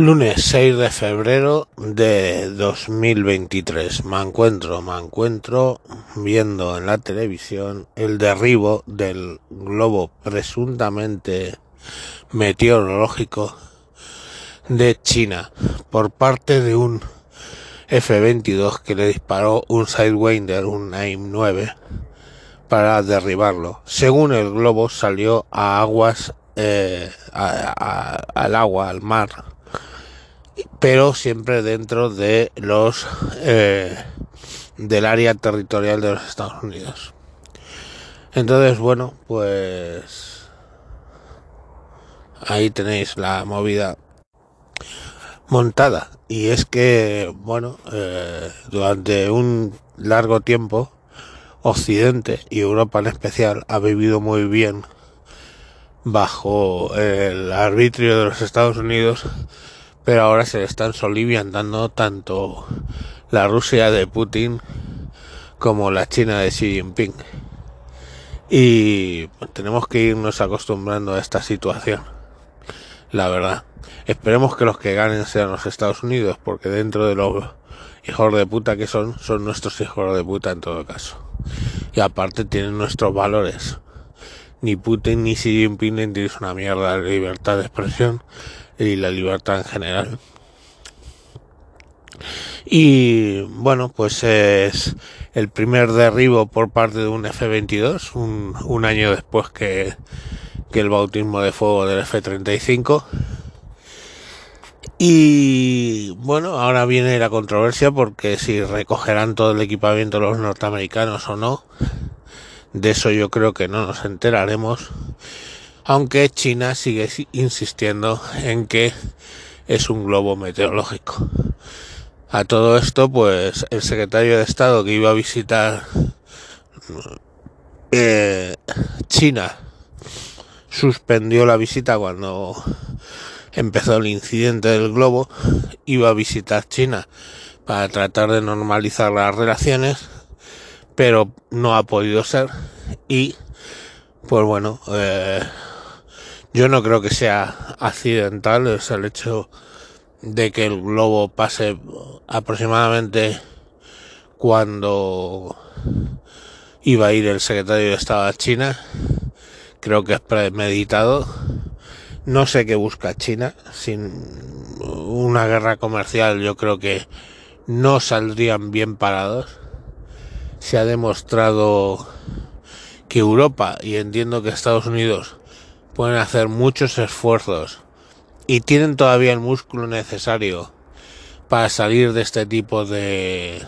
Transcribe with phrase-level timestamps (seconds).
[0.00, 4.04] Lunes 6 de febrero de 2023.
[4.04, 5.80] Me encuentro, me encuentro
[6.14, 11.56] viendo en la televisión el derribo del globo presuntamente
[12.30, 13.56] meteorológico
[14.68, 15.50] de China
[15.90, 17.02] por parte de un
[17.88, 21.74] F-22 que le disparó un Sidewinder, un AIM 9,
[22.68, 23.80] para derribarlo.
[23.84, 29.57] Según el globo salió a aguas, eh, al agua, al mar
[30.78, 33.06] pero siempre dentro de los
[33.36, 33.96] eh,
[34.76, 37.14] del área territorial de los Estados Unidos.
[38.32, 40.48] Entonces, bueno, pues
[42.46, 43.96] ahí tenéis la movida
[45.48, 46.10] montada.
[46.28, 50.92] Y es que, bueno, eh, durante un largo tiempo,
[51.62, 54.84] Occidente y Europa en especial ha vivido muy bien
[56.04, 59.24] bajo el arbitrio de los Estados Unidos
[60.08, 62.66] pero ahora se están soliviantando tanto
[63.30, 64.62] la Rusia de Putin
[65.58, 67.12] como la China de Xi Jinping.
[68.48, 72.00] Y tenemos que irnos acostumbrando a esta situación.
[73.12, 73.64] La verdad.
[74.06, 77.44] Esperemos que los que ganen sean los Estados Unidos, porque dentro de los
[78.04, 81.18] hijos de puta que son, son nuestros hijos de puta en todo caso.
[81.92, 83.78] Y aparte tienen nuestros valores.
[84.62, 88.22] Ni Putin ni Xi Jinping entienden una mierda de libertad de expresión
[88.78, 90.18] y la libertad en general.
[92.64, 94.94] Y bueno, pues es
[95.34, 99.94] el primer derribo por parte de un F-22, un, un, año después que,
[100.70, 103.04] que el bautismo de fuego del F-35.
[104.98, 111.36] Y bueno, ahora viene la controversia porque si recogerán todo el equipamiento los norteamericanos o
[111.36, 111.64] no.
[112.72, 114.90] De eso yo creo que no nos enteraremos
[115.88, 118.92] aunque China sigue insistiendo en que
[119.66, 121.30] es un globo meteorológico.
[122.28, 125.84] A todo esto, pues el secretario de Estado que iba a visitar
[127.90, 128.54] eh,
[129.08, 129.56] China
[130.68, 132.54] suspendió la visita cuando
[133.52, 135.26] empezó el incidente del globo,
[135.86, 137.08] iba a visitar China
[137.64, 140.06] para tratar de normalizar las relaciones,
[140.94, 142.50] pero no ha podido ser
[143.08, 143.36] y
[144.28, 145.40] pues bueno, eh,
[146.52, 149.50] yo no creo que sea accidental, es el hecho
[150.22, 151.78] de que el globo pase
[152.26, 153.38] aproximadamente
[154.36, 155.56] cuando
[156.82, 158.78] iba a ir el secretario de Estado a China.
[159.80, 161.26] Creo que es premeditado.
[162.24, 163.54] No sé qué busca China.
[163.72, 164.12] Sin
[164.80, 167.06] una guerra comercial yo creo que
[167.66, 169.58] no saldrían bien parados.
[170.58, 172.08] Se ha demostrado
[173.08, 175.37] que Europa y entiendo que Estados Unidos
[175.98, 177.80] pueden hacer muchos esfuerzos
[178.46, 180.70] y tienen todavía el músculo necesario
[181.48, 183.66] para salir de este tipo de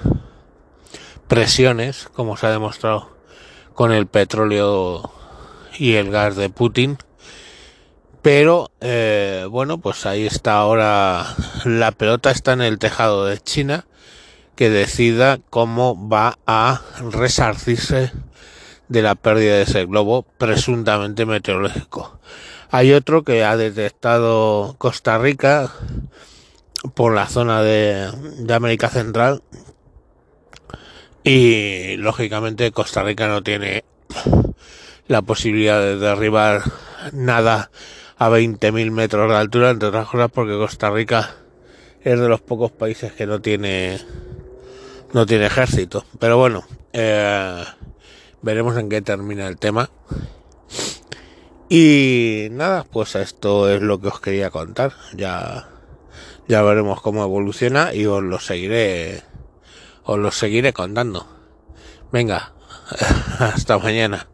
[1.27, 3.11] presiones, como se ha demostrado
[3.75, 5.11] con el petróleo
[5.77, 6.99] y el gas de Putin.
[8.23, 13.87] Pero eh, bueno, pues ahí está ahora la pelota está en el tejado de China
[14.55, 16.81] que decida cómo va a
[17.11, 18.13] resarcirse
[18.91, 22.19] de la pérdida de ese globo presuntamente meteorológico.
[22.71, 25.71] Hay otro que ha detectado Costa Rica
[26.95, 29.43] por la zona de, de América Central
[31.23, 33.85] y lógicamente Costa Rica no tiene
[35.07, 36.63] la posibilidad de derribar
[37.13, 37.71] nada
[38.19, 41.37] a 20.000 metros de altura, entre otras cosas porque Costa Rica
[42.03, 44.01] es de los pocos países que no tiene
[45.13, 46.05] no tiene ejército.
[46.19, 47.65] Pero bueno, eh,
[48.43, 49.91] Veremos en qué termina el tema.
[51.69, 54.95] Y nada, pues esto es lo que os quería contar.
[55.15, 55.69] Ya,
[56.49, 59.23] ya veremos cómo evoluciona y os lo seguiré,
[60.05, 61.27] os lo seguiré contando.
[62.11, 62.55] Venga,
[63.39, 64.30] hasta mañana.